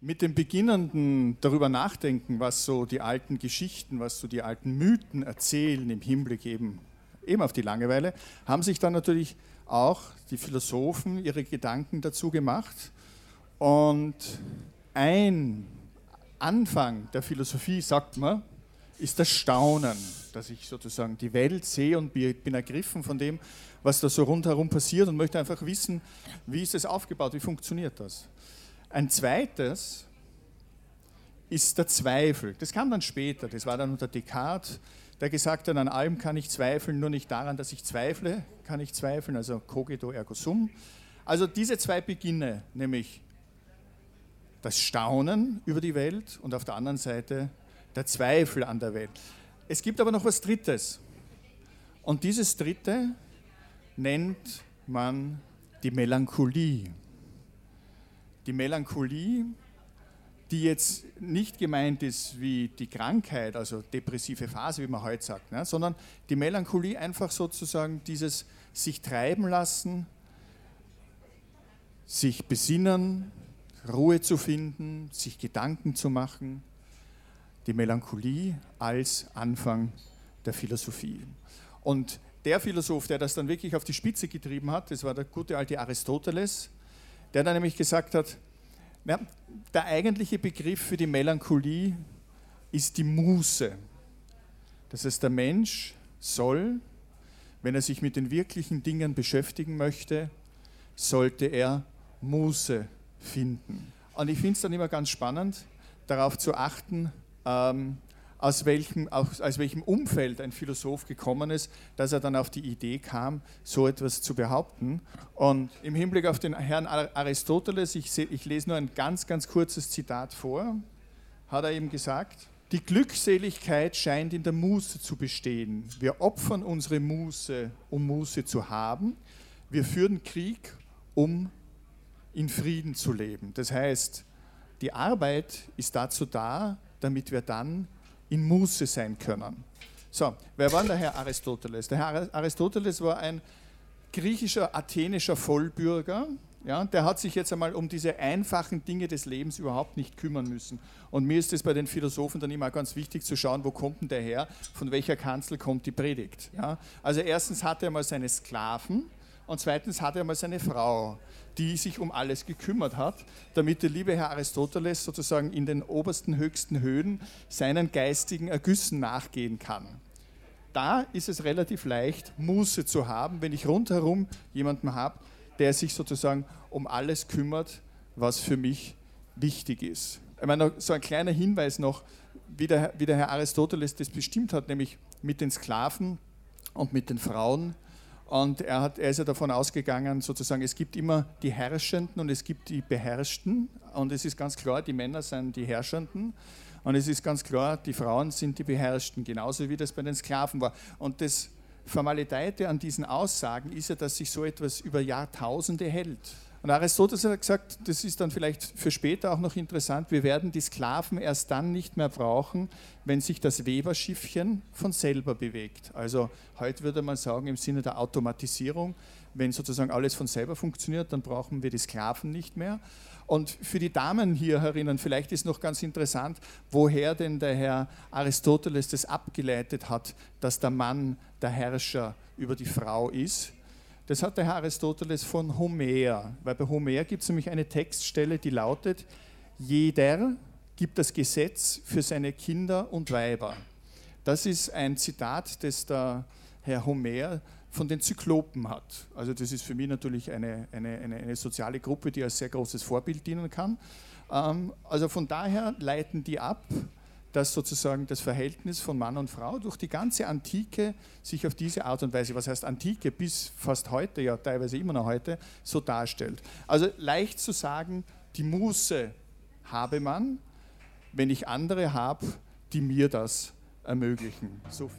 Mit 0.00 0.22
dem 0.22 0.32
beginnenden 0.32 1.36
darüber 1.40 1.68
nachdenken, 1.68 2.38
was 2.38 2.64
so 2.64 2.84
die 2.84 3.00
alten 3.00 3.40
Geschichten, 3.40 3.98
was 3.98 4.20
so 4.20 4.28
die 4.28 4.42
alten 4.42 4.78
Mythen 4.78 5.24
erzählen 5.24 5.90
im 5.90 6.00
Hinblick 6.00 6.46
eben, 6.46 6.78
eben 7.26 7.42
auf 7.42 7.52
die 7.52 7.62
Langeweile, 7.62 8.14
haben 8.46 8.62
sich 8.62 8.78
dann 8.78 8.92
natürlich 8.92 9.34
auch 9.66 10.00
die 10.30 10.36
Philosophen 10.36 11.24
ihre 11.24 11.42
Gedanken 11.42 12.00
dazu 12.00 12.30
gemacht. 12.30 12.92
Und 13.58 14.14
ein 14.94 15.66
Anfang 16.38 17.08
der 17.12 17.22
Philosophie, 17.22 17.80
sagt 17.80 18.18
man, 18.18 18.44
ist 18.98 19.18
das 19.18 19.28
Staunen, 19.28 19.96
dass 20.32 20.50
ich 20.50 20.68
sozusagen 20.68 21.18
die 21.18 21.32
Welt 21.32 21.64
sehe 21.64 21.98
und 21.98 22.12
bin 22.12 22.54
ergriffen 22.54 23.02
von 23.02 23.18
dem, 23.18 23.40
was 23.82 23.98
da 23.98 24.08
so 24.08 24.22
rundherum 24.22 24.68
passiert 24.68 25.08
und 25.08 25.16
möchte 25.16 25.40
einfach 25.40 25.60
wissen, 25.62 26.00
wie 26.46 26.62
ist 26.62 26.76
es 26.76 26.86
aufgebaut, 26.86 27.34
wie 27.34 27.40
funktioniert 27.40 27.98
das. 27.98 28.28
Ein 28.90 29.10
zweites 29.10 30.06
ist 31.50 31.76
der 31.78 31.86
Zweifel. 31.86 32.54
Das 32.58 32.72
kam 32.72 32.90
dann 32.90 33.02
später, 33.02 33.48
das 33.48 33.66
war 33.66 33.76
dann 33.76 33.90
unter 33.90 34.08
Descartes, 34.08 34.80
der 35.20 35.30
gesagt 35.30 35.68
hat, 35.68 35.76
an 35.76 35.88
allem 35.88 36.18
kann 36.18 36.36
ich 36.36 36.48
zweifeln, 36.48 37.00
nur 37.00 37.10
nicht 37.10 37.30
daran, 37.30 37.56
dass 37.56 37.72
ich 37.72 37.84
zweifle, 37.84 38.44
kann 38.64 38.80
ich 38.80 38.94
zweifeln, 38.94 39.36
also 39.36 39.58
cogito 39.60 40.12
ergo 40.12 40.34
sum. 40.34 40.70
Also 41.24 41.46
diese 41.46 41.76
zwei 41.76 42.00
Beginne, 42.00 42.62
nämlich 42.72 43.20
das 44.62 44.78
Staunen 44.78 45.60
über 45.66 45.80
die 45.80 45.94
Welt 45.94 46.38
und 46.42 46.54
auf 46.54 46.64
der 46.64 46.74
anderen 46.74 46.96
Seite 46.96 47.50
der 47.94 48.06
Zweifel 48.06 48.64
an 48.64 48.78
der 48.78 48.94
Welt. 48.94 49.10
Es 49.68 49.82
gibt 49.82 50.00
aber 50.00 50.12
noch 50.12 50.24
was 50.24 50.40
Drittes. 50.40 51.00
Und 52.02 52.24
dieses 52.24 52.56
Dritte 52.56 53.10
nennt 53.96 54.62
man 54.86 55.40
die 55.82 55.90
Melancholie 55.90 56.84
die 58.48 58.54
Melancholie, 58.54 59.44
die 60.50 60.62
jetzt 60.62 61.04
nicht 61.20 61.58
gemeint 61.58 62.02
ist 62.02 62.40
wie 62.40 62.68
die 62.68 62.86
Krankheit, 62.86 63.54
also 63.56 63.82
depressive 63.82 64.48
Phase, 64.48 64.82
wie 64.82 64.86
man 64.86 65.02
heute 65.02 65.22
sagt, 65.22 65.52
ne, 65.52 65.66
sondern 65.66 65.94
die 66.30 66.34
Melancholie 66.34 66.98
einfach 66.98 67.30
sozusagen 67.30 68.00
dieses 68.06 68.46
sich 68.72 69.02
treiben 69.02 69.46
lassen, 69.46 70.06
sich 72.06 72.46
besinnen, 72.46 73.30
Ruhe 73.86 74.22
zu 74.22 74.38
finden, 74.38 75.10
sich 75.12 75.38
Gedanken 75.38 75.94
zu 75.94 76.08
machen. 76.08 76.62
Die 77.66 77.74
Melancholie 77.74 78.58
als 78.78 79.26
Anfang 79.34 79.92
der 80.46 80.54
Philosophie. 80.54 81.20
Und 81.82 82.18
der 82.46 82.60
Philosoph, 82.60 83.08
der 83.08 83.18
das 83.18 83.34
dann 83.34 83.46
wirklich 83.46 83.76
auf 83.76 83.84
die 83.84 83.92
Spitze 83.92 84.26
getrieben 84.26 84.70
hat, 84.70 84.90
das 84.90 85.04
war 85.04 85.12
der 85.12 85.24
gute 85.24 85.58
alte 85.58 85.78
Aristoteles, 85.78 86.70
der 87.34 87.44
dann 87.44 87.54
nämlich 87.54 87.76
gesagt 87.76 88.14
hat, 88.14 88.36
na, 89.04 89.18
der 89.72 89.86
eigentliche 89.86 90.38
Begriff 90.38 90.80
für 90.80 90.96
die 90.96 91.06
Melancholie 91.06 91.96
ist 92.72 92.96
die 92.98 93.04
Muße. 93.04 93.76
Das 94.90 95.04
heißt, 95.04 95.22
der 95.22 95.30
Mensch 95.30 95.94
soll, 96.20 96.80
wenn 97.62 97.74
er 97.74 97.82
sich 97.82 98.02
mit 98.02 98.16
den 98.16 98.30
wirklichen 98.30 98.82
Dingen 98.82 99.14
beschäftigen 99.14 99.76
möchte, 99.76 100.30
sollte 100.96 101.46
er 101.46 101.84
Muße 102.20 102.86
finden. 103.20 103.92
Und 104.14 104.28
ich 104.28 104.38
finde 104.38 104.52
es 104.52 104.60
dann 104.62 104.72
immer 104.72 104.88
ganz 104.88 105.08
spannend, 105.08 105.64
darauf 106.06 106.38
zu 106.38 106.54
achten, 106.54 107.12
ähm, 107.44 107.98
aus 108.38 108.64
welchem, 108.64 109.08
aus, 109.08 109.40
aus 109.40 109.58
welchem 109.58 109.82
Umfeld 109.82 110.40
ein 110.40 110.52
Philosoph 110.52 111.06
gekommen 111.06 111.50
ist, 111.50 111.70
dass 111.96 112.12
er 112.12 112.20
dann 112.20 112.36
auf 112.36 112.50
die 112.50 112.60
Idee 112.60 112.98
kam, 112.98 113.42
so 113.64 113.88
etwas 113.88 114.22
zu 114.22 114.34
behaupten. 114.34 115.00
Und 115.34 115.70
im 115.82 115.94
Hinblick 115.94 116.26
auf 116.26 116.38
den 116.38 116.54
Herrn 116.54 116.86
Aristoteles, 116.86 117.96
ich, 117.96 118.10
seh, 118.10 118.24
ich 118.30 118.44
lese 118.44 118.68
nur 118.68 118.76
ein 118.76 118.90
ganz, 118.94 119.26
ganz 119.26 119.48
kurzes 119.48 119.90
Zitat 119.90 120.32
vor, 120.32 120.76
hat 121.48 121.64
er 121.64 121.72
eben 121.72 121.90
gesagt, 121.90 122.48
die 122.70 122.82
Glückseligkeit 122.82 123.96
scheint 123.96 124.34
in 124.34 124.42
der 124.42 124.52
Muße 124.52 125.00
zu 125.00 125.16
bestehen. 125.16 125.84
Wir 125.98 126.20
opfern 126.20 126.62
unsere 126.62 127.00
Muße, 127.00 127.70
um 127.90 128.06
Muße 128.06 128.44
zu 128.44 128.68
haben. 128.68 129.16
Wir 129.70 129.84
führen 129.84 130.22
Krieg, 130.22 130.74
um 131.14 131.50
in 132.34 132.48
Frieden 132.48 132.94
zu 132.94 133.12
leben. 133.12 133.52
Das 133.54 133.72
heißt, 133.72 134.24
die 134.82 134.92
Arbeit 134.92 135.60
ist 135.76 135.96
dazu 135.96 136.26
da, 136.26 136.76
damit 137.00 137.30
wir 137.32 137.40
dann 137.40 137.88
in 138.30 138.46
Muße 138.46 138.86
sein 138.86 139.18
können. 139.18 139.64
So, 140.10 140.34
wer 140.56 140.72
war 140.72 140.84
der 140.84 140.96
Herr 140.96 141.14
Aristoteles? 141.16 141.88
Der 141.88 141.98
Herr 141.98 142.34
Aristoteles 142.34 143.00
war 143.00 143.18
ein 143.18 143.40
griechischer, 144.12 144.74
athenischer 144.74 145.36
Vollbürger. 145.36 146.26
Ja, 146.64 146.84
der 146.84 147.04
hat 147.04 147.20
sich 147.20 147.34
jetzt 147.34 147.52
einmal 147.52 147.74
um 147.74 147.88
diese 147.88 148.18
einfachen 148.18 148.84
Dinge 148.84 149.06
des 149.06 149.26
Lebens 149.26 149.58
überhaupt 149.58 149.96
nicht 149.96 150.16
kümmern 150.16 150.48
müssen. 150.48 150.78
Und 151.10 151.24
mir 151.24 151.38
ist 151.38 151.52
es 151.52 151.62
bei 151.62 151.72
den 151.72 151.86
Philosophen 151.86 152.40
dann 152.40 152.50
immer 152.50 152.70
ganz 152.70 152.96
wichtig 152.96 153.24
zu 153.24 153.36
schauen, 153.36 153.64
wo 153.64 153.70
kommt 153.70 154.00
denn 154.00 154.08
der 154.08 154.20
her, 154.20 154.48
von 154.74 154.90
welcher 154.90 155.16
Kanzel 155.16 155.56
kommt 155.56 155.86
die 155.86 155.92
Predigt. 155.92 156.50
Ja, 156.56 156.78
also 157.02 157.20
erstens 157.20 157.62
hatte 157.62 157.86
er 157.86 157.90
mal 157.90 158.02
seine 158.02 158.28
Sklaven 158.28 159.04
und 159.48 159.58
zweitens 159.58 160.00
hatte 160.00 160.20
er 160.20 160.24
mal 160.24 160.36
seine 160.36 160.60
Frau 160.60 161.18
die 161.58 161.76
sich 161.76 161.98
um 161.98 162.12
alles 162.12 162.46
gekümmert 162.46 162.96
hat, 162.96 163.24
damit 163.54 163.82
der 163.82 163.90
liebe 163.90 164.16
Herr 164.16 164.30
Aristoteles 164.30 165.04
sozusagen 165.04 165.52
in 165.52 165.66
den 165.66 165.82
obersten, 165.82 166.36
höchsten 166.36 166.80
Höhen 166.80 167.20
seinen 167.48 167.90
geistigen 167.90 168.48
Ergüssen 168.48 169.00
nachgehen 169.00 169.58
kann. 169.58 170.00
Da 170.72 171.06
ist 171.12 171.28
es 171.28 171.42
relativ 171.42 171.84
leicht, 171.84 172.32
Muße 172.38 172.84
zu 172.84 173.08
haben, 173.08 173.42
wenn 173.42 173.52
ich 173.52 173.66
rundherum 173.66 174.28
jemanden 174.54 174.94
habe, 174.94 175.18
der 175.58 175.72
sich 175.72 175.94
sozusagen 175.94 176.44
um 176.70 176.86
alles 176.86 177.26
kümmert, 177.26 177.80
was 178.14 178.38
für 178.38 178.56
mich 178.56 178.94
wichtig 179.34 179.82
ist. 179.82 180.20
Ich 180.40 180.46
meine, 180.46 180.72
so 180.78 180.92
ein 180.92 181.00
kleiner 181.00 181.32
Hinweis 181.32 181.80
noch, 181.80 182.04
wie 182.56 182.68
der, 182.68 182.92
wie 182.96 183.06
der 183.06 183.16
Herr 183.16 183.30
Aristoteles 183.30 183.96
das 183.96 184.08
bestimmt 184.08 184.52
hat, 184.52 184.68
nämlich 184.68 184.98
mit 185.22 185.40
den 185.40 185.50
Sklaven 185.50 186.18
und 186.74 186.92
mit 186.92 187.10
den 187.10 187.18
Frauen 187.18 187.74
und 188.28 188.60
er, 188.60 188.82
hat, 188.82 188.98
er 188.98 189.08
ist 189.08 189.16
ja 189.16 189.24
davon 189.24 189.50
ausgegangen, 189.50 190.20
sozusagen, 190.20 190.60
es 190.60 190.74
gibt 190.74 190.96
immer 190.96 191.24
die 191.42 191.50
Herrschenden 191.50 192.20
und 192.20 192.28
es 192.28 192.44
gibt 192.44 192.68
die 192.68 192.82
Beherrschten. 192.82 193.70
Und 193.94 194.12
es 194.12 194.26
ist 194.26 194.36
ganz 194.36 194.54
klar, 194.54 194.82
die 194.82 194.92
Männer 194.92 195.22
sind 195.22 195.56
die 195.56 195.64
Herrschenden. 195.64 196.34
Und 196.84 196.94
es 196.94 197.08
ist 197.08 197.22
ganz 197.22 197.42
klar, 197.42 197.78
die 197.78 197.94
Frauen 197.94 198.30
sind 198.30 198.58
die 198.58 198.64
Beherrschten, 198.64 199.24
genauso 199.24 199.66
wie 199.70 199.78
das 199.78 199.92
bei 199.92 200.02
den 200.02 200.14
Sklaven 200.14 200.60
war. 200.60 200.74
Und 200.98 201.22
das 201.22 201.48
Formalität 201.86 202.60
an 202.60 202.78
diesen 202.78 203.06
Aussagen 203.06 203.72
ist 203.72 203.88
ja, 203.88 203.94
dass 203.94 204.18
sich 204.18 204.30
so 204.30 204.44
etwas 204.44 204.80
über 204.80 205.00
Jahrtausende 205.00 205.86
hält. 205.86 206.34
Und 206.62 206.70
Aristoteles 206.70 207.24
hat 207.24 207.40
gesagt, 207.40 207.78
das 207.84 208.02
ist 208.02 208.20
dann 208.20 208.30
vielleicht 208.30 208.62
für 208.62 208.90
später 208.90 209.32
auch 209.32 209.38
noch 209.38 209.54
interessant, 209.54 210.10
wir 210.10 210.22
werden 210.22 210.50
die 210.50 210.60
Sklaven 210.60 211.18
erst 211.18 211.50
dann 211.50 211.72
nicht 211.72 211.96
mehr 211.96 212.08
brauchen, 212.08 212.68
wenn 213.04 213.20
sich 213.20 213.40
das 213.40 213.64
Weberschiffchen 213.64 214.62
von 214.72 214.92
selber 214.92 215.34
bewegt. 215.34 215.94
Also 215.94 216.30
heute 216.58 216.82
würde 216.82 217.02
man 217.02 217.16
sagen, 217.16 217.46
im 217.46 217.56
Sinne 217.56 217.82
der 217.82 217.98
Automatisierung, 217.98 218.96
wenn 219.34 219.52
sozusagen 219.52 219.92
alles 219.92 220.14
von 220.14 220.26
selber 220.26 220.56
funktioniert, 220.56 221.12
dann 221.12 221.22
brauchen 221.22 221.62
wir 221.62 221.70
die 221.70 221.78
Sklaven 221.78 222.32
nicht 222.32 222.56
mehr. 222.56 222.80
Und 223.28 223.50
für 223.50 223.78
die 223.78 223.92
Damen 223.92 224.34
hier 224.34 224.62
herinnen, 224.62 224.98
vielleicht 224.98 225.32
ist 225.32 225.44
noch 225.44 225.60
ganz 225.60 225.82
interessant, 225.82 226.38
woher 226.70 227.14
denn 227.14 227.38
der 227.38 227.54
Herr 227.54 227.88
Aristoteles 228.10 228.88
das 228.88 229.04
abgeleitet 229.04 229.90
hat, 229.90 230.14
dass 230.40 230.58
der 230.58 230.70
Mann 230.70 231.18
der 231.42 231.50
Herrscher 231.50 232.14
über 232.36 232.56
die 232.56 232.64
Frau 232.64 233.10
ist. 233.10 233.52
Das 234.08 234.22
hat 234.22 234.38
der 234.38 234.46
Herr 234.46 234.54
Aristoteles 234.54 235.22
von 235.22 235.58
Homer, 235.58 236.32
weil 236.42 236.54
bei 236.54 236.66
Homer 236.66 237.04
gibt 237.04 237.22
es 237.22 237.28
nämlich 237.28 237.50
eine 237.50 237.68
Textstelle, 237.68 238.38
die 238.38 238.48
lautet, 238.48 239.04
jeder 239.58 240.34
gibt 240.76 240.96
das 240.96 241.12
Gesetz 241.12 241.82
für 241.84 242.00
seine 242.00 242.32
Kinder 242.32 242.90
und 242.90 243.10
Weiber. 243.10 243.54
Das 244.24 244.46
ist 244.46 244.70
ein 244.70 244.96
Zitat, 244.96 245.62
das 245.62 245.84
der 245.84 246.24
Herr 246.62 246.86
Homer 246.86 247.42
von 247.68 247.86
den 247.86 248.00
Zyklopen 248.00 248.70
hat. 248.70 249.06
Also 249.14 249.34
das 249.34 249.52
ist 249.52 249.62
für 249.62 249.74
mich 249.74 249.88
natürlich 249.88 250.30
eine, 250.32 250.68
eine, 250.72 251.00
eine, 251.00 251.16
eine 251.16 251.36
soziale 251.36 251.78
Gruppe, 251.78 252.10
die 252.10 252.22
als 252.22 252.38
sehr 252.38 252.48
großes 252.48 252.82
Vorbild 252.82 253.26
dienen 253.26 253.50
kann. 253.50 253.76
Ähm, 254.32 254.72
also 254.84 255.10
von 255.10 255.28
daher 255.28 255.74
leiten 255.80 256.24
die 256.24 256.40
ab, 256.40 256.64
dass 257.32 257.52
sozusagen 257.52 258.06
das 258.06 258.20
Verhältnis 258.20 258.80
von 258.80 258.98
Mann 258.98 259.16
und 259.16 259.28
Frau 259.28 259.58
durch 259.58 259.76
die 259.76 259.88
ganze 259.88 260.26
Antike 260.26 260.94
sich 261.22 261.46
auf 261.46 261.54
diese 261.54 261.84
Art 261.84 262.02
und 262.02 262.12
Weise, 262.12 262.34
was 262.34 262.48
heißt 262.48 262.64
Antike, 262.64 263.10
bis 263.10 263.52
fast 263.56 263.90
heute, 263.90 264.22
ja 264.22 264.36
teilweise 264.36 264.76
immer 264.78 264.92
noch 264.92 265.04
heute, 265.04 265.38
so 265.62 265.80
darstellt. 265.80 266.42
Also 266.66 266.88
leicht 266.96 267.38
zu 267.38 267.52
sagen, 267.52 268.04
die 268.36 268.42
Muße 268.42 269.10
habe 269.64 270.00
man, 270.00 270.38
wenn 271.12 271.30
ich 271.30 271.46
andere 271.46 271.92
habe, 271.92 272.26
die 272.72 272.80
mir 272.80 273.08
das 273.08 273.52
ermöglichen. 273.84 274.60
So. 274.70 274.90